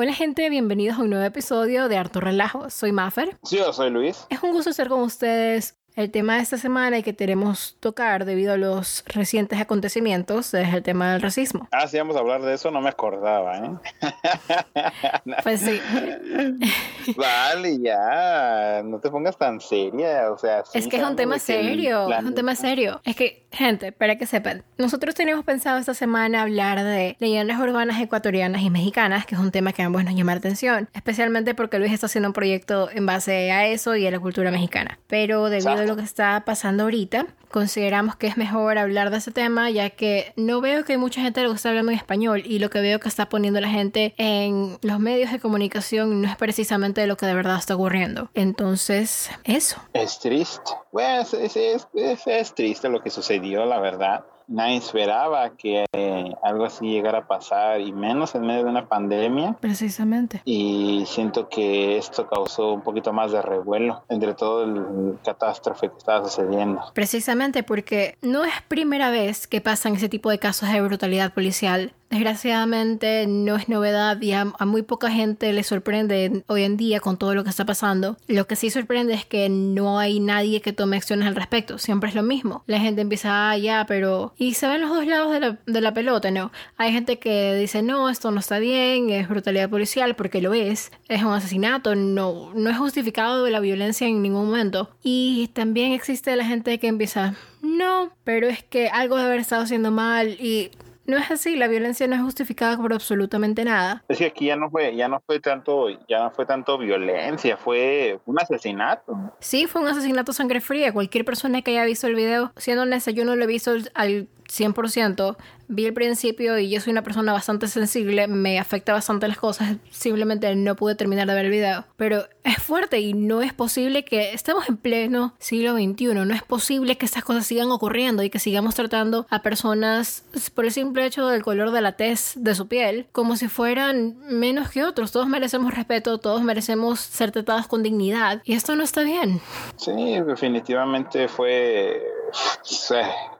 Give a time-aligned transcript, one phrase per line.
[0.00, 2.70] Hola gente, bienvenidos a un nuevo episodio de Harto Relajo.
[2.70, 3.36] Soy Maffer.
[3.42, 4.28] Sí, yo soy Luis.
[4.30, 8.24] Es un gusto estar con ustedes el tema de esta semana y que queremos tocar
[8.24, 11.66] debido a los recientes acontecimientos es el tema del racismo.
[11.72, 13.70] Ah, sí, vamos a hablar de eso, no me acordaba, ¿eh?
[15.42, 15.80] Pues sí.
[17.16, 20.62] vale, ya, no te pongas tan seria, o sea...
[20.72, 23.00] es que es un tema serio, es un tema serio.
[23.04, 28.00] Es que, gente, para que sepan, nosotros teníamos pensado esta semana hablar de leyendas urbanas
[28.00, 31.80] ecuatorianas y mexicanas, que es un tema que ambos nos llama la atención, especialmente porque
[31.80, 35.00] Luis está haciendo un proyecto en base a eso y a la cultura mexicana.
[35.08, 39.30] Pero debido a lo que está pasando ahorita, consideramos que es mejor hablar de ese
[39.32, 42.70] tema, ya que no veo que mucha gente lo esté hablando en español y lo
[42.70, 47.06] que veo que está poniendo la gente en los medios de comunicación no es precisamente
[47.06, 48.30] lo que de verdad está ocurriendo.
[48.34, 49.82] Entonces, eso.
[49.92, 50.70] Es triste.
[50.92, 51.86] Pues es, es,
[52.26, 57.26] es triste lo que sucedió, la verdad nadie esperaba que eh, algo así llegara a
[57.26, 59.56] pasar y menos en medio de una pandemia.
[59.60, 60.42] Precisamente.
[60.44, 65.98] Y siento que esto causó un poquito más de revuelo entre todo el catástrofe que
[65.98, 66.82] estaba sucediendo.
[66.94, 71.92] Precisamente porque no es primera vez que pasan ese tipo de casos de brutalidad policial
[72.10, 77.18] Desgraciadamente no es novedad y a, muy poca gente le sorprende hoy en día con
[77.18, 78.16] todo lo que está pasando.
[78.26, 81.76] Lo que sí sorprende es que no hay nadie que tome acciones al respecto.
[81.76, 82.62] Siempre es lo mismo.
[82.66, 84.32] La gente empieza, ah, ya, pero...
[84.38, 86.50] Y se ven los dos lados de la, de la pelota, ¿no?
[86.78, 90.90] Hay gente que dice, no, esto no está bien, es brutalidad policial, porque lo es.
[91.08, 94.90] Es un asesinato, no, no es justificado la violencia en ningún momento.
[95.02, 99.62] Y también existe la gente que empieza, no, pero es que algo debe haber estado
[99.62, 100.70] haciendo mal y
[101.08, 104.04] no es así, la violencia no es justificada por absolutamente nada.
[104.08, 107.56] Es que aquí ya no fue, ya no fue tanto, ya no fue tanto violencia,
[107.56, 109.16] fue un asesinato.
[109.40, 110.92] Sí, fue un asesinato sangre fría.
[110.92, 114.28] Cualquier persona que haya visto el video, siendo honesta, yo no lo he visto al
[114.48, 115.36] 100%,
[115.68, 119.76] vi el principio y yo soy una persona bastante sensible, me afecta bastante las cosas,
[119.90, 121.84] simplemente no pude terminar de ver el video.
[121.96, 126.42] Pero es fuerte y no es posible que estemos en pleno siglo XXI, no es
[126.42, 130.24] posible que estas cosas sigan ocurriendo y que sigamos tratando a personas
[130.54, 134.16] por el simple hecho del color de la tez de su piel como si fueran
[134.28, 135.12] menos que otros.
[135.12, 139.40] Todos merecemos respeto, todos merecemos ser tratados con dignidad y esto no está bien.
[139.76, 142.02] Sí, definitivamente fue...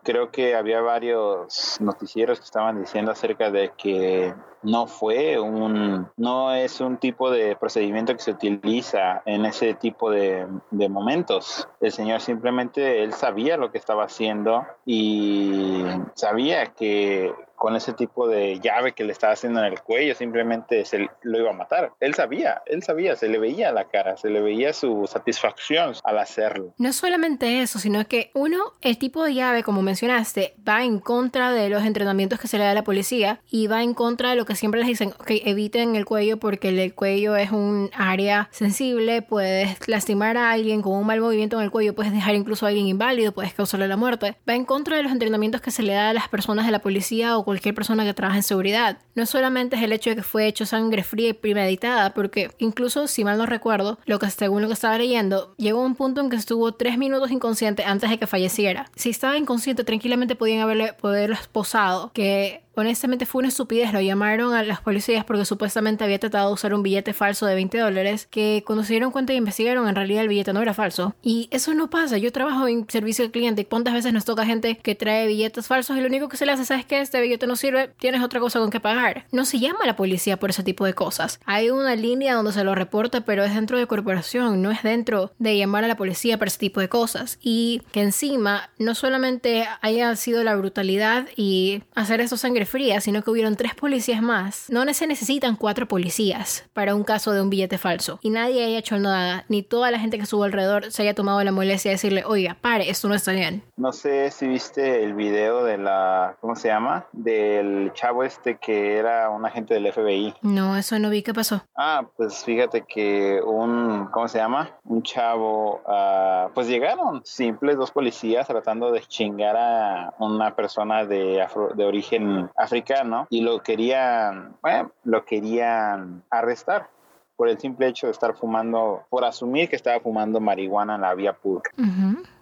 [0.09, 4.33] Creo que había varios noticieros que estaban diciendo acerca de que
[4.63, 10.11] no fue un, no es un tipo de procedimiento que se utiliza en ese tipo
[10.11, 11.69] de, momentos.
[11.79, 18.29] El Señor simplemente, él sabía lo que estaba haciendo y sabía que con ese tipo
[18.29, 21.93] de llave que le estaba haciendo en el cuello, simplemente se lo iba a matar.
[22.01, 26.19] Él sabía, él sabía, se le veía la cara, se le veía su satisfacción al
[26.19, 26.73] hacerlo.
[26.79, 31.53] No solamente eso, sino que uno, el tipo de llave, como mencionaste, va en contra
[31.53, 34.37] de los entrenamientos que se le da a la policía y va en contra de
[34.37, 38.49] lo que siempre les dicen, ok, eviten el cuello porque el cuello es un área
[38.53, 42.67] sensible, puedes lastimar a alguien con un mal movimiento en el cuello, puedes dejar incluso
[42.67, 44.37] a alguien inválido, puedes causarle la muerte.
[44.49, 46.79] Va en contra de los entrenamientos que se le da a las personas de la
[46.79, 48.98] policía o cualquier persona que trabaja en seguridad.
[49.14, 53.09] No solamente es el hecho de que fue hecho sangre fría y premeditada, porque incluso,
[53.09, 56.20] si mal no recuerdo, lo que según lo que estaba leyendo, llegó a un punto
[56.20, 58.91] en que estuvo tres minutos inconsciente antes de que falleciera.
[58.97, 64.55] Si estaba inconsciente, tranquilamente podían haberle poderlo esposado, que Honestamente fue una estupidez, lo llamaron
[64.55, 68.28] a las policías porque supuestamente había tratado de usar un billete falso de 20 dólares,
[68.31, 71.16] que cuando se dieron cuenta y investigaron en realidad el billete no era falso.
[71.21, 74.78] Y eso no pasa, yo trabajo en servicio al cliente, ¿cuántas veces nos toca gente
[74.78, 77.49] que trae billetes falsos y lo único que se le hace, ¿sabes que Este billete
[77.49, 79.27] no sirve, tienes otra cosa con que pagar.
[79.33, 81.41] No se llama a la policía por ese tipo de cosas.
[81.47, 85.33] Hay una línea donde se lo reporta, pero es dentro de corporación, no es dentro
[85.41, 87.39] de llamar a la policía para ese tipo de cosas.
[87.43, 93.23] Y que encima no solamente haya sido la brutalidad y hacer eso sangre fría, sino
[93.23, 94.67] que hubieron tres policías más.
[94.71, 98.19] No se necesitan cuatro policías para un caso de un billete falso.
[98.23, 101.42] Y nadie haya hecho nada, ni toda la gente que estuvo alrededor se haya tomado
[101.45, 103.63] la molestia de decirle, oiga, pare, esto no está bien.
[103.77, 107.07] No sé si viste el video de la, ¿cómo se llama?
[107.13, 110.34] Del chavo este que era un agente del FBI.
[110.42, 111.63] No, eso no vi, ¿qué pasó?
[111.77, 114.71] Ah, pues fíjate que un, ¿cómo se llama?
[114.84, 121.42] Un chavo, uh, pues llegaron simples dos policías tratando de chingar a una persona de,
[121.42, 126.89] afro, de origen africano y lo querían, bueno, lo querían arrestar
[127.36, 131.15] por el simple hecho de estar fumando, por asumir que estaba fumando marihuana en la
[131.15, 131.71] vía pública.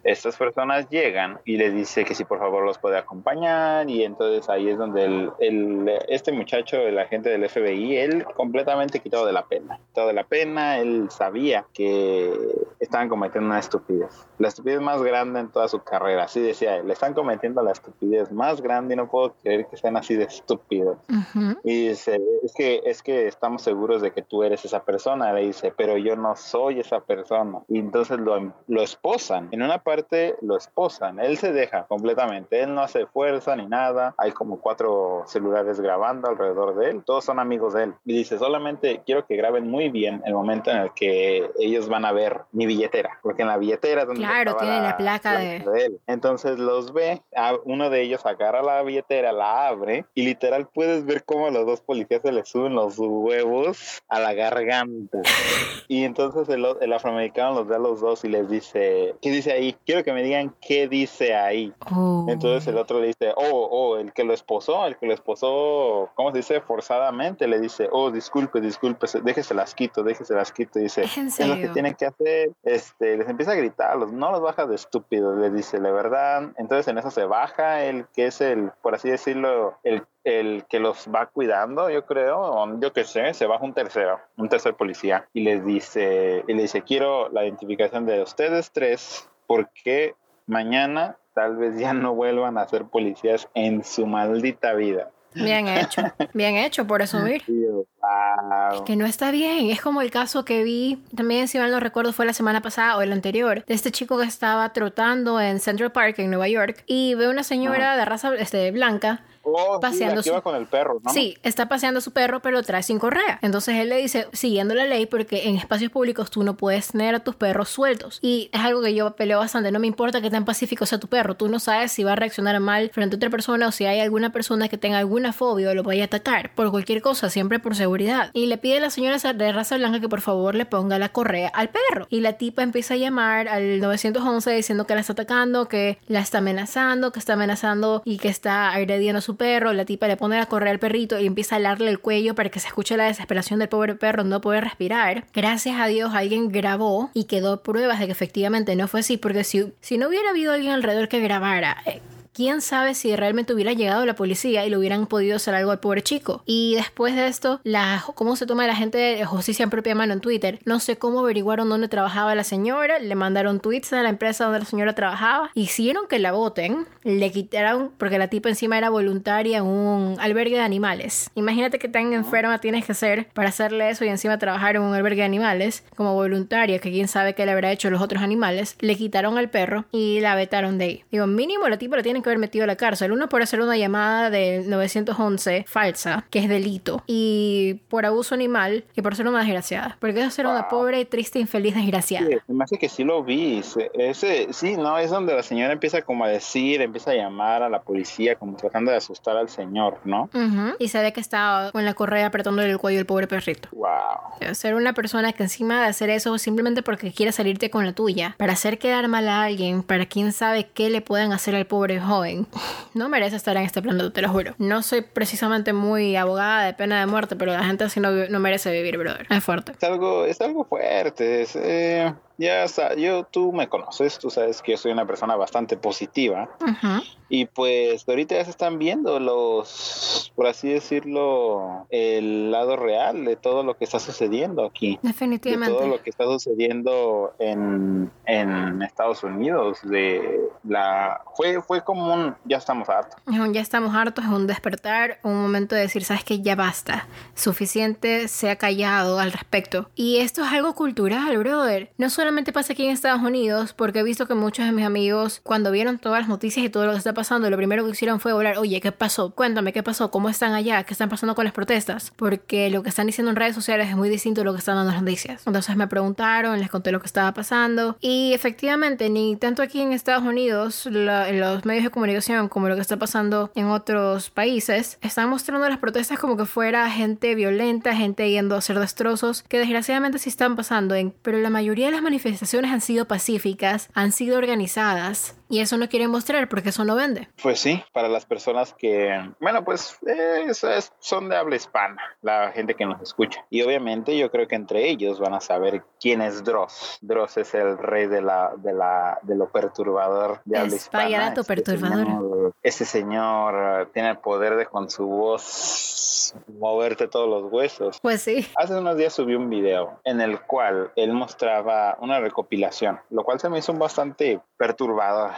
[0.07, 4.47] Estas personas llegan y le dice que si por favor los puede acompañar y entonces
[4.47, 9.33] ahí es donde el, el, este muchacho, el agente del FBI, él completamente quitado de
[9.33, 12.31] la pena, quitado de la pena, él sabía que
[12.79, 16.87] estaban cometiendo una estupidez, la estupidez más grande en toda su carrera, así decía él,
[16.87, 20.23] le están cometiendo la estupidez más grande y no puedo creer que sean así de
[20.23, 20.99] estúpidos.
[21.65, 25.41] Y dice, es que, es que estamos seguros de que tú eres esa persona, le
[25.41, 27.59] dice, pero yo no soy esa persona.
[27.67, 29.96] Y entonces lo, lo esposan, en una parte
[30.41, 35.23] lo esposan, él se deja completamente, él no hace fuerza ni nada, hay como cuatro
[35.27, 37.93] celulares grabando alrededor de él, todos son amigos de él.
[38.05, 42.05] Y dice, solamente quiero que graben muy bien el momento en el que ellos van
[42.05, 45.57] a ver mi billetera, porque en la billetera donde claro, tiene la, placa de...
[45.57, 45.99] él.
[46.07, 47.21] Entonces los ve,
[47.65, 51.81] uno de ellos agarra la billetera, la abre y literal puedes ver cómo los dos
[51.81, 55.19] policías se le suben los huevos a la garganta.
[55.89, 59.53] Y entonces el, el afroamericano los ve a los dos y les dice, ¿qué dice
[59.53, 59.77] ahí?
[59.87, 61.73] Quiero que me digan qué dice ahí.
[61.95, 62.25] Oh.
[62.27, 66.09] Entonces el otro le dice, oh, oh, el que lo esposó, el que lo esposó,
[66.13, 66.59] ¿cómo se dice?
[66.59, 70.79] Forzadamente le dice, oh, disculpe, disculpe, déjese las quito, déjese las quito.
[70.79, 72.51] Dice, ¿Es, lo que tienen que hacer.
[72.63, 76.51] Este, les empieza a gritar, no los baja de estúpidos, le dice, la verdad.
[76.57, 80.81] Entonces en eso se baja el que es el, por así decirlo, el el que
[80.81, 85.25] los va cuidando, yo creo, yo qué sé, se baja un tercero, un tercer policía
[85.31, 90.13] y les dice, y le dice, quiero la identificación de ustedes tres porque
[90.45, 95.09] mañana tal vez ya no vuelvan a ser policías en su maldita vida.
[95.33, 96.01] Bien hecho,
[96.33, 97.43] bien hecho por asumir.
[98.85, 99.69] Que no está bien.
[99.69, 102.97] Es como el caso que vi, también si mal no recuerdo fue la semana pasada
[102.97, 106.83] o el anterior, de este chico que estaba trotando en Central Park en Nueva York
[106.87, 111.11] y ve una señora de raza este, blanca Oh, paseando sí, con el perro, ¿no?
[111.11, 113.39] Sí, está paseando su perro, pero trae sin correa.
[113.41, 117.15] Entonces él le dice, siguiendo la ley, porque en espacios públicos tú no puedes tener
[117.15, 118.19] a tus perros sueltos.
[118.21, 119.71] Y es algo que yo peleo bastante.
[119.71, 121.35] No me importa que tan pacífico sea tu perro.
[121.35, 123.99] Tú no sabes si va a reaccionar mal frente a otra persona o si hay
[123.99, 126.53] alguna persona que tenga alguna fobia o lo vaya a atacar.
[126.53, 128.31] Por cualquier cosa, siempre por seguridad.
[128.33, 131.09] Y le pide a la señora de raza blanca que por favor le ponga la
[131.09, 132.07] correa al perro.
[132.09, 136.19] Y la tipa empieza a llamar al 911 diciendo que la está atacando, que la
[136.19, 140.17] está amenazando, que está amenazando y que está agrediendo a su perro, la tipa le
[140.17, 142.97] pone a correr al perrito y empieza a alarle el cuello para que se escuche
[142.97, 145.25] la desesperación del pobre perro, no puede respirar.
[145.33, 149.43] Gracias a Dios alguien grabó y quedó pruebas de que efectivamente no fue así, porque
[149.43, 152.01] si, si no hubiera habido alguien alrededor que grabara, eh,
[152.37, 155.79] quién sabe si realmente hubiera llegado la policía y le hubieran podido hacer algo al
[155.79, 156.43] pobre chico.
[156.45, 160.13] Y después de esto, la, cómo se toma la gente de justicia en propia mano
[160.13, 160.59] en Twitter.
[160.63, 164.59] No sé cómo averiguaron dónde trabajaba la señora, le mandaron tweets a la empresa donde
[164.59, 169.57] la señora trabajaba, hicieron que la voten, le quitaron, porque la tipa encima era voluntaria
[169.57, 171.31] en un albergue de animales.
[171.33, 174.93] Imagínate que tan enferma tienes que ser para hacerle eso y encima trabajar en un
[174.93, 178.75] albergue de animales como voluntaria, que quién sabe qué le habrá hecho los otros animales.
[178.79, 181.03] Le quitaron al perro y la vetaron de ahí.
[181.09, 183.11] Digo, mínimo la tipa la tienen que haber metido a la cárcel.
[183.11, 188.85] Uno por hacer una llamada de 911 falsa, que es delito, y por abuso animal,
[188.95, 189.97] y por ser una desgraciada.
[189.99, 192.27] Porque es ser una pobre, triste, infeliz desgraciada.
[192.27, 193.61] Sí, me hace que sí lo vi.
[193.93, 197.69] Ese, sí, no, es donde la señora empieza como a decir, empieza a llamar a
[197.69, 200.29] la policía, como tratando de asustar al señor, ¿no?
[200.79, 203.69] Y se ve que está con la correa apretándole el cuello al pobre perrito.
[203.71, 204.53] Wow.
[204.53, 208.35] Ser una persona que encima de hacer eso simplemente porque quiere salirte con la tuya,
[208.37, 211.99] para hacer quedar mal a alguien, para quién sabe qué le pueden hacer al pobre
[211.99, 212.16] joven
[212.93, 214.55] no merece estar en este plano, te lo juro.
[214.57, 218.39] No soy precisamente muy abogada de pena de muerte, pero la gente así no, no
[218.39, 219.27] merece vivir, brother.
[219.29, 219.73] Es fuerte.
[219.73, 221.41] Es algo, es algo fuerte.
[221.41, 225.35] Es, eh, ya está, yo, tú me conoces, tú sabes que yo soy una persona
[225.35, 226.49] bastante positiva.
[227.29, 233.35] Y pues ahorita ya se están viendo los, por así decirlo, el lado real de
[233.35, 234.97] todo lo que está sucediendo aquí.
[235.01, 235.73] Definitivamente.
[235.73, 239.79] De todo lo que está sucediendo en, en Estados Unidos.
[239.83, 243.19] De la, fue, fue como un, ya estamos hartos.
[243.51, 247.07] Ya estamos hartos, es un despertar, un momento de decir, sabes que ya basta.
[247.35, 249.89] Suficiente se ha callado al respecto.
[249.95, 251.91] Y esto es algo cultural, brother.
[251.97, 254.85] No solo solamente pasa aquí en Estados Unidos, porque he visto que muchos de mis
[254.85, 257.91] amigos, cuando vieron todas las noticias y todo lo que está pasando, lo primero que
[257.91, 259.29] hicieron fue hablar, oye, ¿qué pasó?
[259.29, 260.11] Cuéntame, ¿qué pasó?
[260.11, 260.83] ¿Cómo están allá?
[260.83, 262.11] ¿Qué están pasando con las protestas?
[262.17, 264.75] Porque lo que están diciendo en redes sociales es muy distinto a lo que están
[264.75, 265.47] dando las noticias.
[265.47, 269.93] Entonces me preguntaron, les conté lo que estaba pasando y efectivamente, ni tanto aquí en
[269.93, 275.29] Estados Unidos, los medios de comunicación como lo que está pasando en otros países, están
[275.29, 280.19] mostrando las protestas como que fuera gente violenta, gente yendo a hacer destrozos, que desgraciadamente
[280.19, 284.11] sí están pasando, en, pero la mayoría de las manifestaciones manifestaciones han sido pacíficas, han
[284.11, 287.29] sido organizadas Y eso no quieren mostrar porque eso no vende.
[287.41, 290.47] Pues sí, para las personas que, bueno, pues eh,
[290.99, 293.45] son de habla hispana, la gente que nos escucha.
[293.49, 296.99] Y obviamente yo creo que entre ellos van a saber quién es Dross.
[297.01, 301.09] Dross es el rey de la de la de lo perturbador de habla hispana.
[301.09, 302.53] dato este perturbador.
[302.63, 307.99] ese señor eh, tiene el poder de con su voz moverte todos los huesos.
[308.01, 308.47] Pues sí.
[308.55, 313.39] Hace unos días subí un video en el cual él mostraba una recopilación, lo cual
[313.39, 315.31] se me hizo bastante perturbador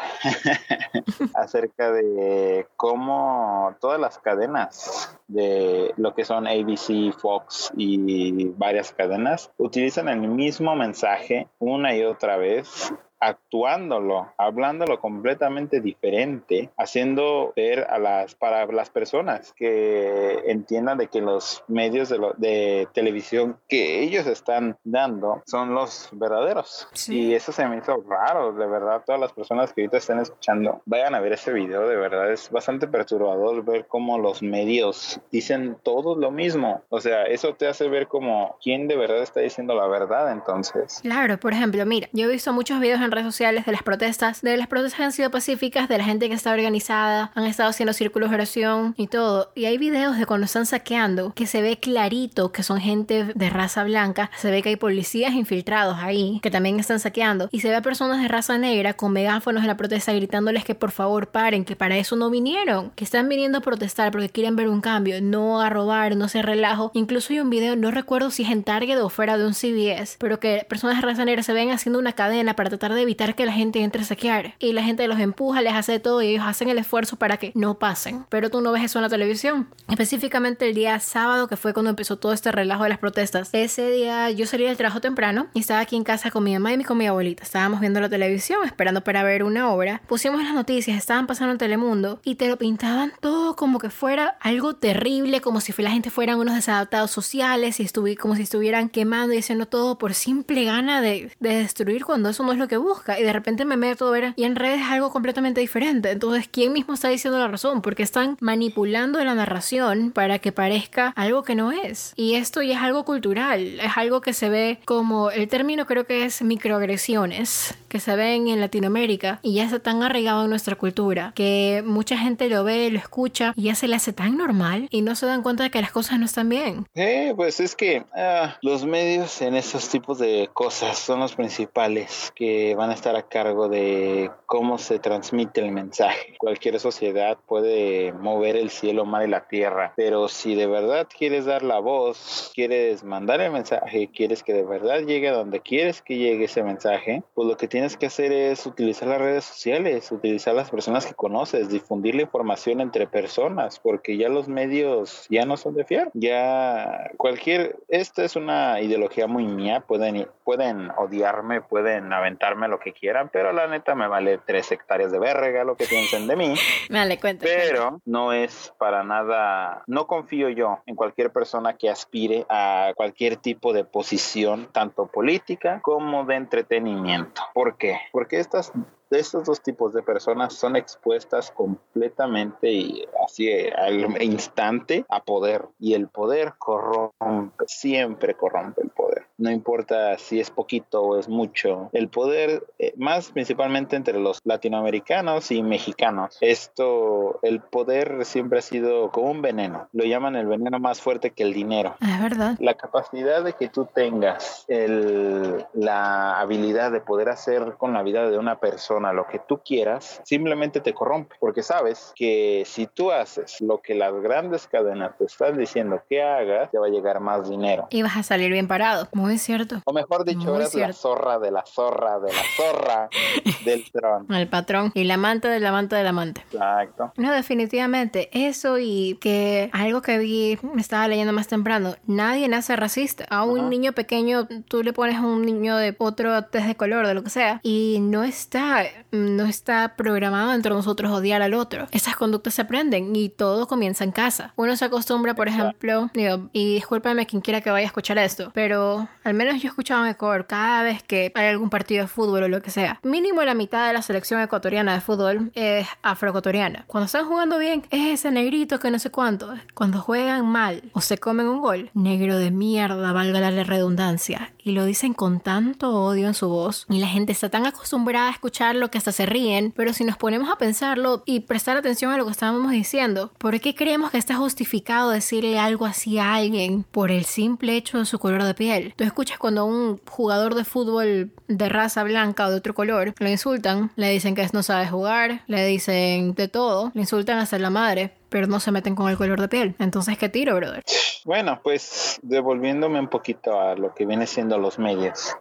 [1.36, 9.52] acerca de cómo todas las cadenas de lo que son ABC, Fox y varias cadenas
[9.58, 18.00] utilizan el mismo mensaje una y otra vez actuándolo, hablándolo completamente diferente, haciendo ver a
[18.00, 24.26] las para las personas que entiendan de que los medios de, de televisión que ellos
[24.28, 26.88] están dando son los verdaderos.
[27.08, 30.82] Y eso se me hizo raro, de verdad, todas las personas que ahorita estén escuchando,
[30.86, 35.78] vayan a ver ese video, de verdad es bastante perturbador ver cómo los medios dicen
[35.84, 36.84] todo lo mismo.
[36.90, 41.00] O sea, eso te hace ver como quién de verdad está diciendo la verdad entonces.
[41.02, 44.42] Claro, por ejemplo, mira, yo he visto muchos videos en redes sociales de las protestas,
[44.42, 47.94] de las protestas han sido pacíficas, de la gente que está organizada, han estado haciendo
[47.94, 49.52] círculos de oración y todo.
[49.56, 53.50] Y hay videos de cuando están saqueando que se ve clarito que son gente de
[53.50, 57.70] raza blanca, se ve que hay policías infiltrados ahí que también están saqueando y se
[57.70, 61.28] ve a personas de raza negra con megáfonos en la protesta gritándoles que por favor
[61.28, 64.82] paren, que para eso no vinieron, que están viniendo a protestar porque quieren ver un
[64.82, 66.92] cambio, no a robar, no se relajo.
[66.94, 70.18] Incluso hay un video, no recuerdo si es en Target o fuera de un CBS,
[70.20, 73.36] pero que personas de raza negra se ven haciendo una cadena para tratar de evitar
[73.36, 74.56] que la gente entre a saquear.
[74.60, 77.52] Y la gente los empuja, les hace todo y ellos hacen el esfuerzo para que
[77.56, 78.26] no pasen.
[78.30, 79.68] Pero tú no ves eso en la televisión.
[79.90, 83.50] Específicamente el día sábado, que fue cuando empezó todo este relajo de las protestas.
[83.54, 86.74] Ese día yo salí del trabajo temprano y estaba aquí en casa con mi mamá
[86.74, 87.44] y con mi abuelita.
[87.44, 90.02] Estábamos viendo la televisión, esperando para ver una obra.
[90.08, 94.38] Pusimos las noticias, estaban pasando en Telemundo y te lo pintaban todo como que fuera
[94.40, 99.34] algo terrible, como si la gente fueran unos desadaptados sociales y como si estuvieran quemando
[99.34, 102.78] y haciendo todo por simple gana de, de destruir cuando eso no es lo que
[102.90, 103.20] busca.
[103.20, 106.12] Y de repente me meto a ver y en redes es algo completamente diferente.
[106.12, 107.82] Entonces, ¿quién mismo está diciendo la razón?
[107.82, 112.14] Porque están manipulando la narración para que parezca algo que no es.
[112.16, 116.06] Y esto ya es algo cultural, es algo que se ve como, el término creo
[116.06, 120.76] que es microagresiones, que se ven en Latinoamérica y ya está tan arraigado en nuestra
[120.76, 124.88] cultura que mucha gente lo ve, lo escucha y ya se le hace tan normal
[124.92, 126.86] y no se dan cuenta de que las cosas no están bien.
[126.96, 132.32] Eh, pues es que ah, los medios en esos tipos de cosas son los principales
[132.36, 136.36] que van a estar a cargo de cómo se transmite el mensaje.
[136.38, 141.44] Cualquier sociedad puede mover el cielo, mar y la tierra, pero si de verdad quieres
[141.44, 146.02] dar la voz, quieres mandar el mensaje, quieres que de verdad llegue a donde quieres
[146.02, 150.10] que llegue ese mensaje, pues lo que tienes que hacer es utilizar las redes sociales,
[150.14, 155.46] utilizar las personas que conoces, difundir la información entre personas, porque ya los medios ya
[155.46, 156.12] no son de fiar.
[156.14, 162.94] Ya cualquier, esta es una ideología muy mía, pueden, pueden odiarme, pueden aventarme lo que
[162.94, 166.54] quieran, pero la neta me vale tres hectáreas de verga lo que piensen de mí.
[166.90, 167.46] Vale, cuenta.
[167.46, 173.38] Pero no es para nada, no confío yo en cualquier persona que aspire a cualquier
[173.38, 177.42] tipo de posición, tanto política como de entretenimiento.
[177.54, 178.00] ¿Por qué?
[178.12, 178.72] Porque estas
[179.18, 185.94] estos dos tipos de personas son expuestas completamente y así al instante a poder y
[185.94, 189.26] el poder corrompe, siempre corrompe el poder.
[189.40, 191.90] No importa si es poquito o es mucho.
[191.94, 196.38] El poder, eh, más principalmente entre los latinoamericanos y mexicanos.
[196.42, 199.88] Esto, el poder siempre ha sido como un veneno.
[199.94, 201.96] Lo llaman el veneno más fuerte que el dinero.
[202.02, 202.56] Ah, es verdad.
[202.60, 208.30] La capacidad de que tú tengas el, la habilidad de poder hacer con la vida
[208.30, 213.12] de una persona lo que tú quieras, simplemente te corrompe, porque sabes que si tú
[213.12, 217.20] haces lo que las grandes cadenas te están diciendo que hagas, te va a llegar
[217.20, 217.88] más dinero.
[217.90, 219.82] Y vas a salir bien parado, muy cierto.
[219.86, 223.10] O mejor dicho, eres la zorra de la zorra de la zorra
[223.66, 224.26] del patrón.
[224.34, 226.42] El patrón y la amante del amante del amante.
[226.52, 227.14] Exacto.
[227.18, 232.76] No, definitivamente, eso y que algo que vi, me estaba leyendo más temprano, nadie nace
[232.76, 233.26] racista.
[233.30, 237.08] A un niño pequeño, tú le pones a un niño de otro test de color,
[237.08, 241.88] de lo que sea, y no está no está programado entre nosotros odiar al otro.
[241.92, 244.54] Esas conductas se aprenden y todo comienza en casa.
[244.56, 246.10] Uno se acostumbra, por ejemplo,
[246.54, 250.04] y discúlpame quien quiera que vaya a escuchar esto, pero al menos yo he escuchado
[250.06, 253.44] en Ecuador cada vez que hay algún partido de fútbol o lo que sea, mínimo
[253.44, 256.86] la mitad de la selección ecuatoriana de fútbol es afroecuatoriana.
[256.88, 259.54] Cuando están jugando bien, es ese negrito que no sé cuánto.
[259.74, 264.54] Cuando juegan mal o se comen un gol, negro de mierda, valga la redundancia.
[264.64, 266.86] Y lo dicen con tanto odio en su voz.
[266.90, 269.74] Y la gente está tan acostumbrada a escucharlo que hasta se ríen.
[269.76, 273.60] Pero si nos ponemos a pensarlo y prestar atención a lo que estábamos diciendo, ¿por
[273.60, 278.06] qué creemos que está justificado decirle algo así a alguien por el simple hecho de
[278.06, 278.94] su color de piel?
[279.10, 283.92] Escuchas cuando un jugador de fútbol de raza blanca o de otro color lo insultan,
[283.96, 288.14] le dicen que no sabe jugar, le dicen de todo, le insultan hasta la madre
[288.30, 289.76] pero no se meten con el color de piel.
[289.80, 290.84] Entonces, ¿qué tiro, brother?
[291.26, 295.36] Bueno, pues devolviéndome un poquito a lo que viene siendo los medios.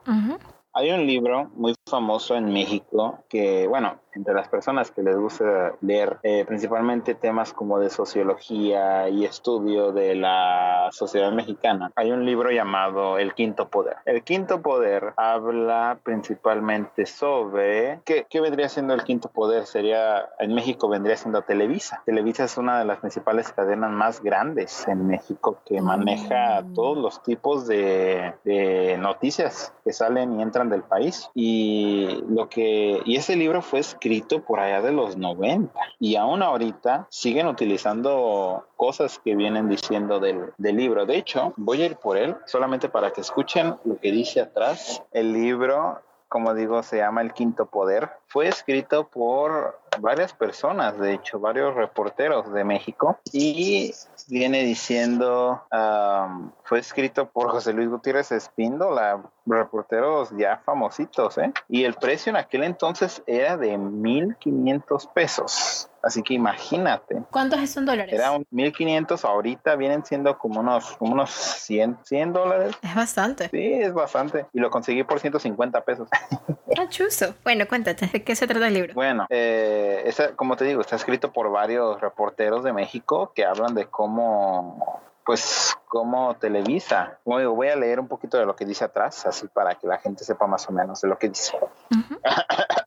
[0.75, 5.73] Hay un libro muy famoso en México que, bueno, entre las personas que les gusta
[5.81, 12.27] leer eh, principalmente temas como de sociología y estudio de la sociedad mexicana, hay un
[12.27, 13.97] libro llamado El Quinto Poder.
[14.05, 19.67] El Quinto Poder habla principalmente sobre qué, qué vendría siendo el Quinto Poder.
[19.67, 22.03] Sería, en México vendría siendo Televisa.
[22.05, 26.75] Televisa es una de las principales cadenas más grandes en México que maneja mm.
[26.75, 31.31] todos los tipos de, de noticias que salen y entran del país.
[31.35, 34.08] Y lo que, y ese libro fue escrito
[34.47, 40.53] por allá de los 90 y aún ahorita siguen utilizando cosas que vienen diciendo del,
[40.59, 41.07] libro.
[41.07, 45.03] De hecho, voy a ir por él solamente para que escuchen lo que dice atrás.
[45.12, 48.11] El libro, como digo, se llama El Quinto Poder.
[48.27, 53.95] Fue escrito por varias personas, de hecho, varios reporteros de México y
[54.28, 55.62] viene diciendo,
[56.64, 61.52] fue escrito por José Luis Gutiérrez Espíndola, reporteros ya famositos, ¿eh?
[61.69, 65.90] Y el precio en aquel entonces era de 1.500 pesos.
[66.02, 67.23] Así que imagínate.
[67.31, 68.12] ¿Cuántos son dólares?
[68.12, 72.76] Era un 1500, ahorita vienen siendo como unos, unos 100, 100 dólares.
[72.83, 73.49] Es bastante.
[73.49, 74.47] Sí, es bastante.
[74.52, 76.09] Y lo conseguí por 150 pesos.
[76.78, 77.35] Ah, chuso.
[77.43, 78.95] Bueno, cuéntate, ¿de qué se trata el libro?
[78.95, 83.75] Bueno, eh, esa, como te digo, está escrito por varios reporteros de México que hablan
[83.75, 87.19] de cómo pues cómo Televisa.
[87.23, 89.87] Como digo, voy a leer un poquito de lo que dice atrás, así para que
[89.87, 91.59] la gente sepa más o menos de lo que dice.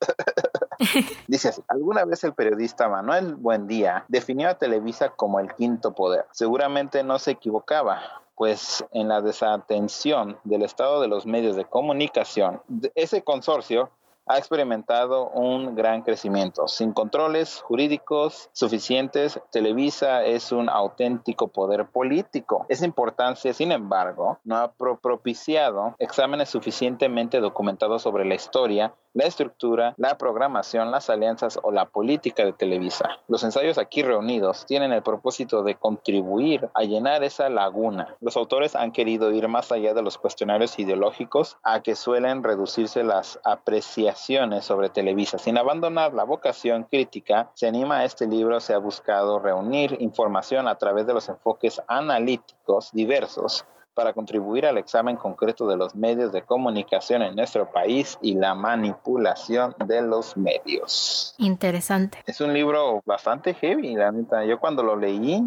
[1.27, 6.25] Dice así, alguna vez el periodista Manuel Buendía definió a Televisa como el quinto poder.
[6.31, 12.61] Seguramente no se equivocaba, pues en la desatención del estado de los medios de comunicación,
[12.95, 13.91] ese consorcio
[14.27, 16.67] ha experimentado un gran crecimiento.
[16.67, 22.65] Sin controles jurídicos suficientes, Televisa es un auténtico poder político.
[22.69, 29.93] Esa importancia, sin embargo, no ha propiciado exámenes suficientemente documentados sobre la historia la estructura,
[29.97, 33.19] la programación, las alianzas o la política de Televisa.
[33.27, 38.15] Los ensayos aquí reunidos tienen el propósito de contribuir a llenar esa laguna.
[38.21, 43.03] Los autores han querido ir más allá de los cuestionarios ideológicos a que suelen reducirse
[43.03, 45.37] las apreciaciones sobre Televisa.
[45.37, 50.67] Sin abandonar la vocación crítica, se anima a este libro, se ha buscado reunir información
[50.67, 56.31] a través de los enfoques analíticos diversos para contribuir al examen concreto de los medios
[56.31, 61.35] de comunicación en nuestro país y la manipulación de los medios.
[61.37, 62.19] Interesante.
[62.25, 64.45] Es un libro bastante heavy, la neta.
[64.45, 65.43] Yo cuando lo leí,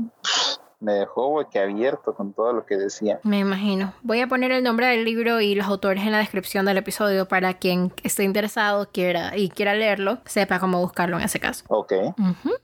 [0.85, 3.21] me dejó abierto con todo lo que decía.
[3.23, 3.95] Me imagino.
[4.03, 7.27] Voy a poner el nombre del libro y los autores en la descripción del episodio
[7.27, 11.65] para quien esté interesado quiera y quiera leerlo, sepa cómo buscarlo en ese caso.
[11.69, 11.93] Ok.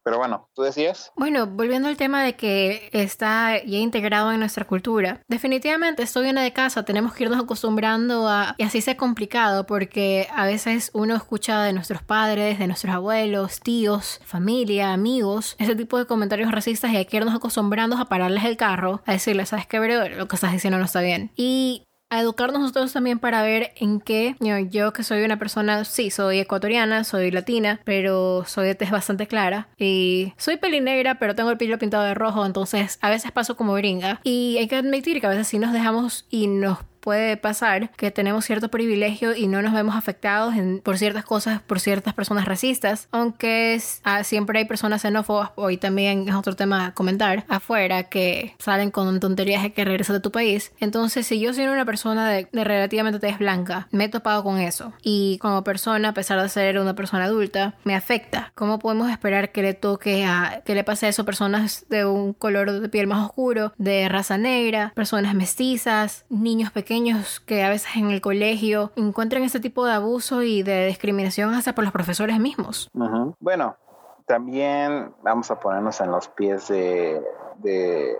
[0.02, 1.12] Pero bueno, ¿tú decías?
[1.16, 6.40] Bueno, volviendo al tema de que está ya integrado en nuestra cultura, definitivamente estoy en
[6.40, 11.14] de casa, tenemos que irnos acostumbrando a, y así sea complicado, porque a veces uno
[11.14, 16.92] escucha de nuestros padres, de nuestros abuelos, tíos, familia, amigos, ese tipo de comentarios racistas
[16.92, 20.36] y hay que irnos acostumbrando a pararles el carro, a decirles, ¿sabes qué, Lo que
[20.36, 21.30] estás diciendo no está bien.
[21.36, 24.34] Y a educarnos nosotros también para ver en qué
[24.68, 29.28] yo, que soy una persona, sí, soy ecuatoriana, soy latina, pero soy de tez bastante
[29.28, 33.56] clara y soy pelinegra, pero tengo el pelo pintado de rojo, entonces a veces paso
[33.56, 37.36] como gringa y hay que admitir que a veces sí nos dejamos y nos puede
[37.36, 42.14] pasar que tenemos cierto privilegio y no nos vemos afectados por ciertas cosas, por ciertas
[42.14, 47.44] personas racistas, aunque ah, siempre hay personas xenófobas, hoy también es otro tema a comentar,
[47.48, 50.72] afuera que salen con tonterías de que regresas de tu país.
[50.80, 54.92] Entonces, si yo soy una persona de, relativamente tez blanca, me he topado con eso
[55.02, 58.52] y como persona, a pesar de ser una persona adulta, me afecta.
[58.54, 62.32] ¿Cómo podemos esperar que le toque a, que le pase a eso personas de un
[62.32, 66.89] color de piel más oscuro, de raza negra, personas mestizas, niños pequeños?
[67.46, 71.74] Que a veces en el colegio encuentran ese tipo de abuso y de discriminación hasta
[71.74, 72.90] por los profesores mismos.
[73.38, 73.76] Bueno,
[74.26, 78.16] también vamos a ponernos en los pies de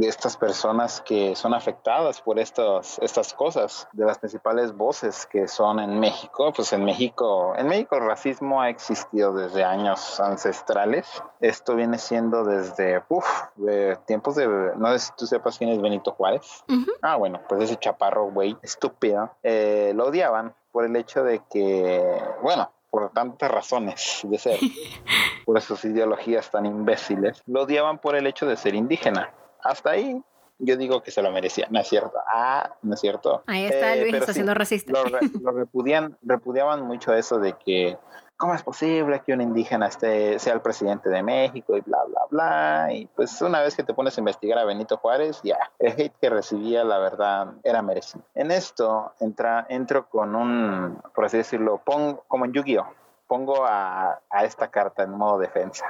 [0.00, 5.80] estas personas que son afectadas por estas, estas cosas, de las principales voces que son
[5.80, 6.52] en México.
[6.54, 11.22] Pues en México, en México el racismo ha existido desde años ancestrales.
[11.40, 13.26] Esto viene siendo desde uf,
[13.56, 16.64] de tiempos de, no sé si tú sepas quién es Benito Juárez.
[17.02, 22.22] Ah, bueno, pues ese chaparro, güey, estúpido, eh, lo odiaban por el hecho de que,
[22.42, 24.58] bueno, por tantas razones de ser,
[25.46, 29.32] por sus ideologías tan imbéciles, lo odiaban por el hecho de ser indígena.
[29.62, 30.22] Hasta ahí
[30.60, 32.18] yo digo que se lo merecía, no es cierto.
[32.26, 33.42] Ah, no es cierto.
[33.46, 34.92] Ahí está eh, Luis, está siendo racista.
[34.92, 37.98] Lo, repudian, repudiaban mucho eso de que
[38.36, 42.20] ¿cómo es posible que un indígena esté, sea el presidente de México y bla, bla,
[42.30, 42.92] bla?
[42.92, 46.14] Y pues una vez que te pones a investigar a Benito Juárez, ya, el hate
[46.20, 48.24] que recibía, la verdad, era merecido.
[48.34, 52.99] En esto entra, entro con un, por así decirlo, pongo como en Yu-Gi-Oh!
[53.30, 55.84] Pongo a, esta carta en modo defensa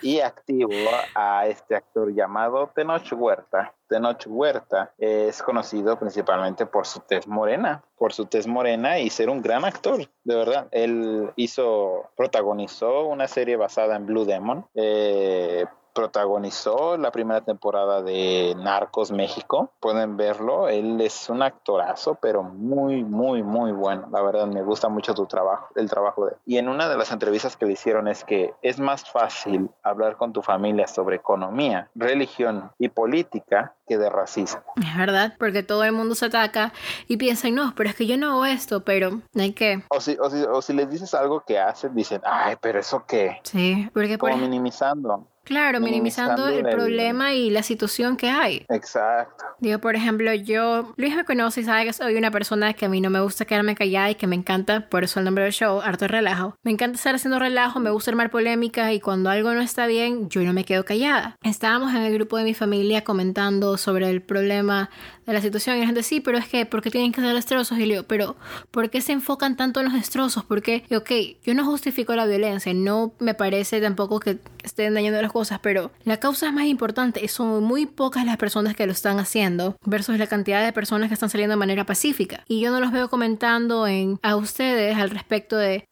[0.00, 0.70] y activo
[1.14, 3.74] a este actor llamado Tenoch Huerta.
[3.86, 9.28] Tenoch Huerta es conocido principalmente por su tez morena, por su tez morena y ser
[9.28, 10.68] un gran actor, de verdad.
[10.70, 18.54] Él hizo, protagonizó una serie basada en Blue Demon, eh, protagonizó la primera temporada de
[18.56, 19.70] Narcos México.
[19.80, 20.68] Pueden verlo.
[20.68, 24.08] Él es un actorazo, pero muy, muy, muy bueno.
[24.10, 26.36] La verdad, me gusta mucho tu trabajo, el trabajo de él.
[26.46, 30.16] Y en una de las entrevistas que le hicieron es que es más fácil hablar
[30.16, 34.62] con tu familia sobre economía, religión y política que de racismo.
[34.80, 36.72] Es verdad, porque todo el mundo se ataca
[37.08, 39.82] y piensa, no, pero es que yo no hago esto, pero hay que...
[39.88, 43.04] O si, o si, o si les dices algo que hacen, dicen, ay, pero eso
[43.04, 43.40] qué.
[43.42, 44.16] Sí, porque...
[44.16, 45.26] Como minimizando.
[45.50, 48.66] Claro, minimizando, el, problema y la situación que hay.
[48.68, 49.44] Exacto.
[49.58, 52.88] Digo, por ejemplo, yo, Luis me conoce y sabe que soy una persona que a
[52.88, 55.52] mí no me gusta quedarme callada y que me encanta, por eso el nombre del
[55.52, 56.54] show, harto relajo.
[56.62, 60.28] Me encanta estar haciendo relajo, me gusta armar polémica y cuando algo no está bien,
[60.28, 61.36] yo no me quedo callada.
[61.42, 64.90] Estábamos en el grupo de mi familia comentando sobre el problema
[65.26, 67.34] de la situación y la gente, sí, pero es que, ¿por qué tienen que ser
[67.34, 67.78] destrozos?
[67.78, 68.36] Y le digo, pero,
[68.70, 70.44] ¿por qué se enfocan tanto en los destrozos?
[70.44, 71.10] Porque, ok,
[71.44, 75.90] yo no justifico la violencia, no me parece tampoco que estén dañando las cosas, pero
[76.04, 79.76] la causa es más importante y son muy pocas las personas que lo están haciendo
[79.84, 82.44] versus la cantidad de personas que están saliendo de manera pacífica.
[82.48, 85.84] Y yo no los veo comentando en, a ustedes al respecto de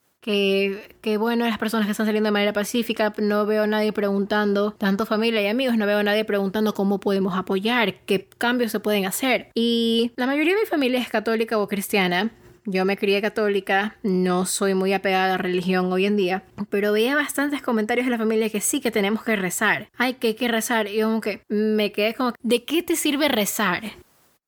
[1.01, 4.73] que, bueno, las personas que están saliendo de manera pacífica, no veo a nadie preguntando,
[4.73, 8.81] tanto familia y amigos, no veo a nadie preguntando cómo podemos apoyar, qué cambios se
[8.81, 9.51] pueden hacer.
[9.55, 12.31] Y la mayoría de mi familia es católica o cristiana,
[12.67, 16.93] yo me crié católica, no soy muy apegada a la religión hoy en día, pero
[16.93, 19.89] veía bastantes comentarios de la familia que sí que tenemos que rezar.
[19.97, 20.89] Hay que, que rezar.
[20.89, 23.85] Y como que me quedé como, ¿de qué te sirve rezar?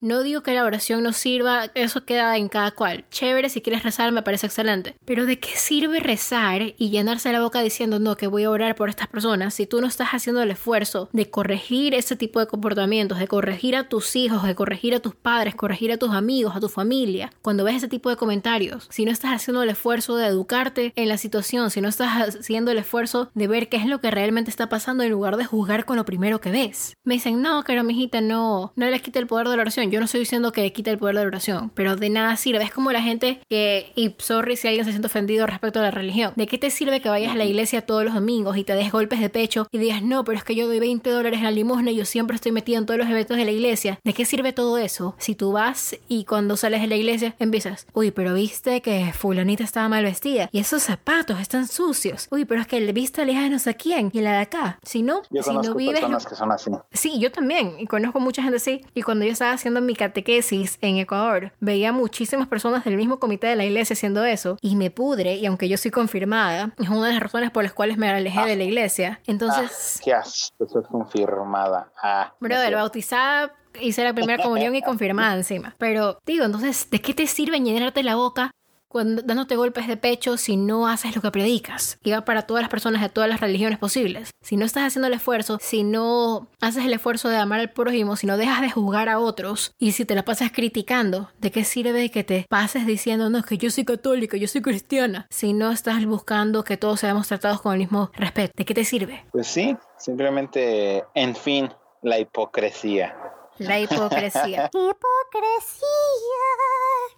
[0.03, 3.05] No digo que la oración no sirva, eso queda en cada cual.
[3.11, 4.97] Chévere, si quieres rezar me parece excelente.
[5.05, 8.77] Pero ¿de qué sirve rezar y llenarse la boca diciendo no, que voy a orar
[8.77, 12.47] por estas personas si tú no estás haciendo el esfuerzo de corregir ese tipo de
[12.47, 16.57] comportamientos, de corregir a tus hijos, de corregir a tus padres, corregir a tus amigos,
[16.57, 17.31] a tu familia?
[17.43, 21.11] Cuando ves ese tipo de comentarios, si no estás haciendo el esfuerzo de educarte en
[21.11, 24.51] la situación, si no estás haciendo el esfuerzo de ver qué es lo que realmente
[24.51, 26.95] está pasando en lugar de juzgar con lo primero que ves.
[27.05, 29.99] Me dicen, no, pero mijita, no, no les quite el poder de la oración yo
[29.99, 32.63] no estoy diciendo que quita el poder de la oración, pero de nada sirve.
[32.63, 35.91] Es como la gente que, y sorry si alguien se siente ofendido respecto a la
[35.91, 38.75] religión, ¿de qué te sirve que vayas a la iglesia todos los domingos y te
[38.75, 41.45] des golpes de pecho y digas, no, pero es que yo doy 20 dólares en
[41.45, 43.99] la limosna y yo siempre estoy metido en todos los eventos de la iglesia?
[44.05, 45.15] ¿De qué sirve todo eso?
[45.19, 49.65] Si tú vas y cuando sales de la iglesia empiezas, uy, pero viste que fulanita
[49.65, 52.29] estaba mal vestida y esos zapatos están sucios.
[52.31, 54.79] Uy, pero es que el vista le no sé quién y la de acá.
[54.83, 56.01] Si no, yo si no vives...
[56.01, 56.71] personas que son así.
[56.93, 57.77] Sí, yo también.
[57.79, 58.85] Y conozco mucha gente así.
[58.95, 63.49] Y cuando yo estaba haciendo mi catequesis en Ecuador, veía muchísimas personas del mismo comité
[63.49, 67.07] de la iglesia haciendo eso y me pudre, y aunque yo soy confirmada, es una
[67.07, 69.21] de las razones por las cuales me alejé de la iglesia.
[69.27, 69.97] Entonces...
[69.99, 70.53] Ah, ¿Qué haces?
[70.59, 71.91] Eso es confirmada.
[72.03, 75.75] Ah, brother, bautizada hice la primera comunión y confirmada encima.
[75.79, 78.51] Pero digo, entonces, ¿de qué te sirve llenarte la boca
[78.91, 81.99] cuando, dándote golpes de pecho si no haces lo que predicas.
[82.03, 84.31] Y va para todas las personas de todas las religiones posibles.
[84.43, 88.17] Si no estás haciendo el esfuerzo, si no haces el esfuerzo de amar al prójimo,
[88.17, 91.65] si no dejas de juzgar a otros y si te la pasas criticando, ¿de qué
[91.65, 95.29] sirve que te pases diciendo, no, es que yo soy católica, yo soy cristiana?
[95.31, 98.85] Si no estás buscando que todos seamos tratados con el mismo respeto, ¿de qué te
[98.85, 99.25] sirve?
[99.31, 101.71] Pues sí, simplemente, en fin,
[102.03, 103.17] la hipocresía.
[103.59, 104.69] La hipocresía.
[104.73, 105.91] hipocresía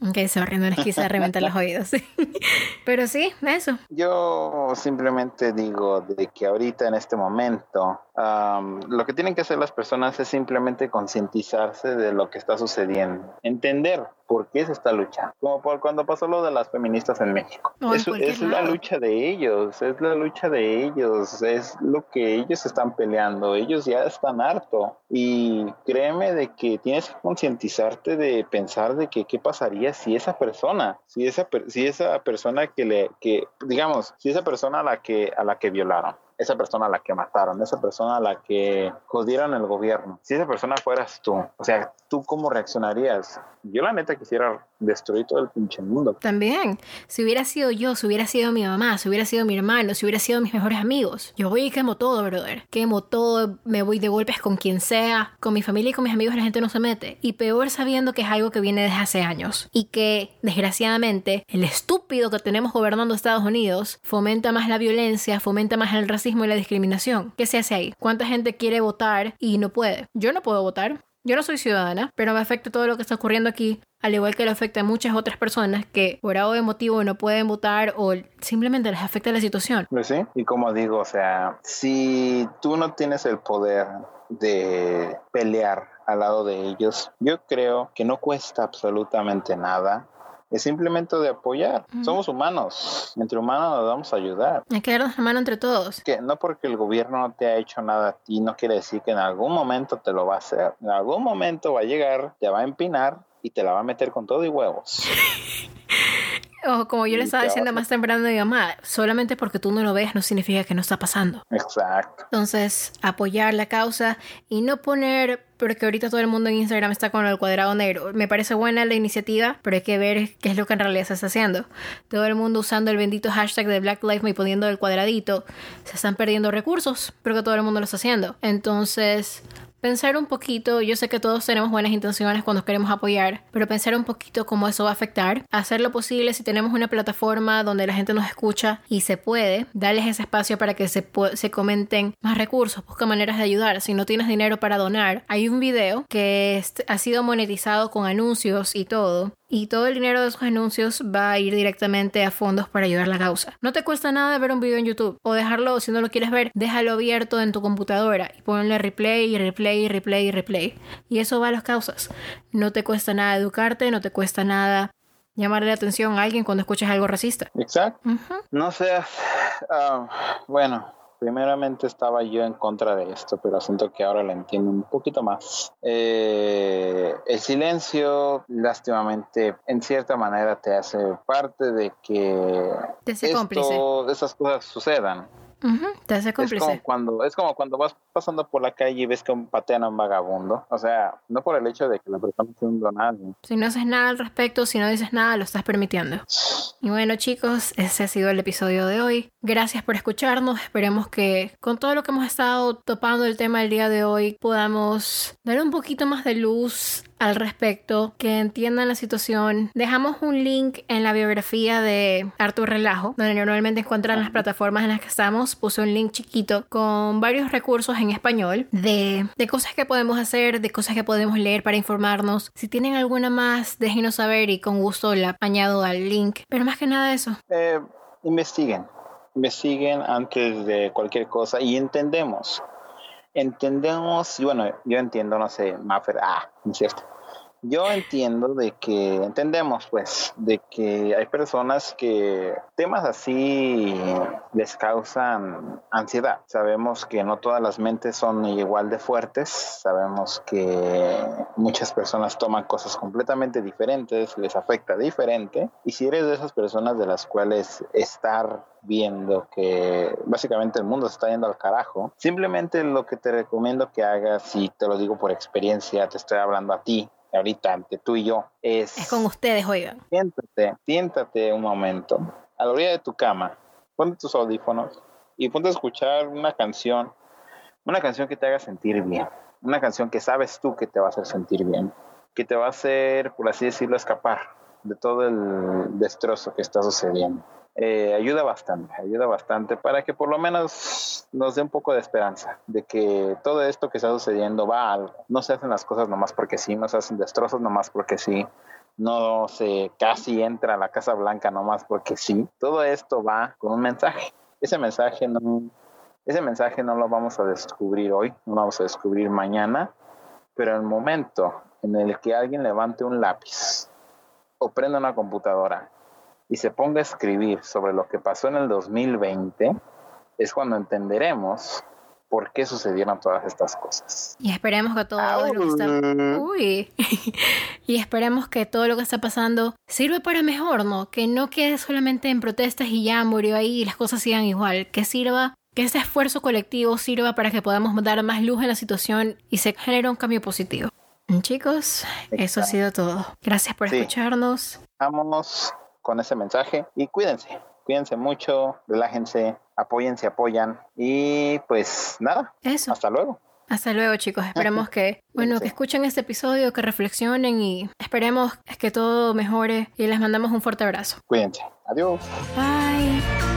[0.09, 1.91] Ok, sorry, no les quise reventar los oídos.
[2.85, 3.79] Pero sí, eso.
[3.89, 9.73] Yo simplemente digo de que ahorita en este momento lo que tienen que hacer las
[9.73, 15.35] personas es simplemente concientizarse de lo que está sucediendo, entender por qué se está luchando,
[15.41, 17.75] como por cuando pasó lo de las feministas en México.
[17.95, 22.97] es, la lucha de ellos, es la lucha de ellos, es lo que ellos están
[22.97, 29.09] peleando, ellos ya están harto y créeme de que tienes que concientizarte de pensar de
[29.09, 34.15] que qué pasaría si esa persona, si esa, si esa persona que le, que digamos,
[34.19, 37.15] si esa persona a la que, a la que violaron, esa persona a la que
[37.15, 41.65] mataron, esa persona a la que jodieron el gobierno, si esa persona fueras tú, o
[41.65, 43.41] sea, ¿tú cómo reaccionarías?
[43.63, 46.15] Yo la neta quisiera destruir todo el pinche mundo.
[46.21, 49.95] También, si hubiera sido yo, si hubiera sido mi mamá, si hubiera sido mi hermano,
[49.95, 52.65] si hubiera sido mis mejores amigos, yo voy y quemo todo, brother.
[52.71, 56.13] Quemo todo, me voy de golpes con quien sea, con mi familia y con mis
[56.13, 57.19] amigos la gente no se mete.
[57.23, 59.69] Y peor sabiendo que es algo que viene desde hace años.
[59.73, 65.77] Y que, desgraciadamente, el estúpido que tenemos gobernando Estados Unidos fomenta más la violencia, fomenta
[65.77, 67.33] más el racismo y la discriminación.
[67.37, 67.95] ¿Qué se hace ahí?
[67.99, 70.07] ¿Cuánta gente quiere votar y no puede?
[70.15, 71.05] Yo no puedo votar.
[71.25, 74.35] Yo no soy ciudadana, pero me afecta todo lo que está ocurriendo aquí, al igual
[74.35, 77.95] que le afecta a muchas otras personas que por algo de motivo no pueden votar
[77.97, 79.87] o simplemente les afecta la situación.
[79.89, 83.87] Pues sí, y como digo, o sea, si tú no tienes el poder
[84.31, 90.09] de pelear al lado de ellos, yo creo que no cuesta absolutamente nada
[90.53, 91.87] es simplemente de apoyar.
[92.05, 93.13] Somos humanos.
[93.17, 94.63] Entre humanos nos vamos a ayudar.
[94.71, 96.03] Hay que darnos la mano entre todos.
[96.03, 99.01] Que no porque el gobierno no te ha hecho nada a ti, no quiere decir
[99.03, 100.75] que en algún momento te lo va a hacer.
[100.81, 103.85] En algún momento va a llegar, te va a empinar y te la va a
[103.85, 105.03] meter con todo y huevos.
[106.65, 109.83] O como yo le estaba diciendo más temprano a mi mamá, solamente porque tú no
[109.83, 111.43] lo ves no significa que no está pasando.
[111.51, 112.25] Exacto.
[112.31, 117.11] Entonces, apoyar la causa y no poner, porque ahorita todo el mundo en Instagram está
[117.11, 118.13] con el cuadrado negro.
[118.13, 121.05] Me parece buena la iniciativa, pero hay que ver qué es lo que en realidad
[121.05, 121.67] se está haciendo.
[122.09, 125.45] Todo el mundo usando el bendito hashtag de Black Lives y poniendo el cuadradito.
[125.85, 128.37] Se están perdiendo recursos, pero que todo el mundo lo está haciendo.
[128.43, 129.43] Entonces,
[129.83, 133.97] pensar un poquito, yo sé que todos tenemos buenas intenciones cuando queremos apoyar, pero pensar
[133.97, 137.89] un poquito cómo eso va a afectar, hacer lo posible si tenemos una plataforma donde
[137.89, 142.15] la gente nos escucha y se puede, darles ese espacio para que se, se comenten
[142.23, 143.81] más recursos, busca maneras de ayudar.
[143.81, 148.77] Si no tienes dinero para donar, hay un video que ha sido monetizado con anuncios
[148.77, 152.71] y todo, y todo el dinero de esos anuncios va a ir directamente a fondos
[152.71, 153.59] para ayudar a la causa.
[153.61, 156.31] No te cuesta nada ver un video en YouTube o dejarlo, si no lo quieres
[156.31, 160.75] ver, déjalo abierto en tu computadora y ponle replay y replay y replay y replay.
[161.11, 162.09] Y eso va a las causas.
[162.51, 164.91] No te cuesta nada educarte, no te cuesta nada
[165.35, 167.51] llamarle la atención a alguien cuando escuchas algo racista.
[167.55, 168.01] Exacto.
[168.51, 169.07] No seas,
[169.69, 174.73] ah, bueno, primeramente estaba yo en contra de esto, pero siento que ahora lo entiendo
[174.73, 175.73] un poquito más.
[175.81, 182.73] Eh, el silencio, lástimamente, en cierta manera te hace parte de que
[183.07, 185.29] esas cosas sucedan.
[186.07, 186.65] Te hace cómplice.
[186.65, 189.85] Es como, cuando, es como cuando vas pasando por la calle y ves que patean
[189.85, 190.67] a un vagabundo.
[190.69, 193.35] O sea, no por el hecho de que la persona esté nadie.
[193.43, 196.19] Si no haces nada al respecto, si no dices nada, lo estás permitiendo.
[196.81, 199.31] Y bueno, chicos, ese ha sido el episodio de hoy.
[199.41, 200.61] Gracias por escucharnos.
[200.61, 204.37] Esperemos que con todo lo que hemos estado topando el tema del día de hoy,
[204.41, 209.71] podamos dar un poquito más de luz al respecto, que entiendan la situación.
[209.75, 214.89] Dejamos un link en la biografía de Artur Relajo, donde normalmente encuentran las plataformas en
[214.89, 215.55] las que estamos.
[215.55, 220.61] Puse un link chiquito con varios recursos en español de, de cosas que podemos hacer,
[220.61, 222.51] de cosas que podemos leer para informarnos.
[222.55, 226.41] Si tienen alguna más, déjenos saber y con gusto la añado al link.
[226.49, 227.37] Pero más que nada eso.
[227.49, 227.81] Eh,
[228.25, 228.85] investiguen.
[229.37, 232.63] Investiguen antes de cualquier cosa y entendemos
[233.35, 237.03] entendemos, y bueno, yo entiendo, no sé, Maffer, ah, es cierto.
[237.65, 243.95] Yo entiendo de que, entendemos pues, de que hay personas que temas así
[244.53, 246.41] les causan ansiedad.
[246.47, 252.65] Sabemos que no todas las mentes son igual de fuertes, sabemos que muchas personas toman
[252.65, 255.71] cosas completamente diferentes, les afecta diferente.
[255.85, 261.07] Y si eres de esas personas de las cuales estar viendo que básicamente el mundo
[261.09, 264.99] se está yendo al carajo, simplemente lo que te recomiendo que hagas, y te lo
[264.99, 268.97] digo por experiencia, te estoy hablando a ti, ahorita ante tú y yo es...
[268.99, 270.01] Es con ustedes, oigan.
[270.09, 272.19] Siéntate, siéntate un momento
[272.59, 273.57] a la orilla de tu cama,
[273.97, 275.03] ponte tus audífonos
[275.37, 277.13] y ponte a escuchar una canción,
[277.85, 279.29] una canción que te haga sentir bien,
[279.63, 281.93] una canción que sabes tú que te va a hacer sentir bien,
[282.35, 284.39] que te va a hacer, por así decirlo, escapar
[284.83, 287.43] de todo el destrozo que está sucediendo.
[287.75, 292.01] Eh, ayuda bastante, ayuda bastante para que por lo menos nos dé un poco de
[292.01, 295.07] esperanza de que todo esto que está sucediendo va a.
[295.29, 298.47] No se hacen las cosas nomás porque sí, no se hacen destrozos nomás porque sí.
[298.99, 302.47] no se casi entra a la Casa Blanca nomás porque sí.
[302.59, 304.35] Todo esto va con un mensaje.
[304.61, 305.27] Ese mensaje
[306.25, 309.91] ese mensaje no lo vamos a descubrir hoy, no lo vamos a descubrir mañana,
[310.55, 313.89] pero el momento en el que alguien levante un lápiz
[314.59, 315.91] o prenda una computadora
[316.53, 319.75] y se ponga a escribir sobre lo que pasó en el 2020,
[320.37, 321.83] es cuando entenderemos
[322.29, 324.37] por qué sucedieron todas estas cosas.
[324.39, 326.39] Y esperemos que todo lo que está...
[326.39, 326.93] Uy.
[327.87, 331.09] y esperemos que todo lo que está pasando sirva para mejor, ¿no?
[331.09, 334.91] Que no quede solamente en protestas y ya murió ahí y las cosas sigan igual.
[334.91, 338.75] Que sirva, que ese esfuerzo colectivo sirva para que podamos dar más luz en la
[338.75, 340.91] situación y se genere un cambio positivo.
[341.41, 343.25] Chicos, eso ha sido todo.
[343.41, 344.81] Gracias por escucharnos.
[344.99, 347.49] Vámonos con ese mensaje y cuídense.
[347.85, 350.79] Cuídense mucho, relájense, apoyen si apoyan.
[350.97, 352.55] Y pues nada.
[352.63, 352.93] Eso.
[352.93, 353.41] Hasta luego.
[353.69, 354.45] Hasta luego, chicos.
[354.45, 359.89] Esperemos que, bueno, que escuchen este episodio, que reflexionen y esperemos que todo mejore.
[359.97, 361.19] Y les mandamos un fuerte abrazo.
[361.27, 361.63] Cuídense.
[361.87, 362.21] Adiós.
[362.55, 363.52] Bye.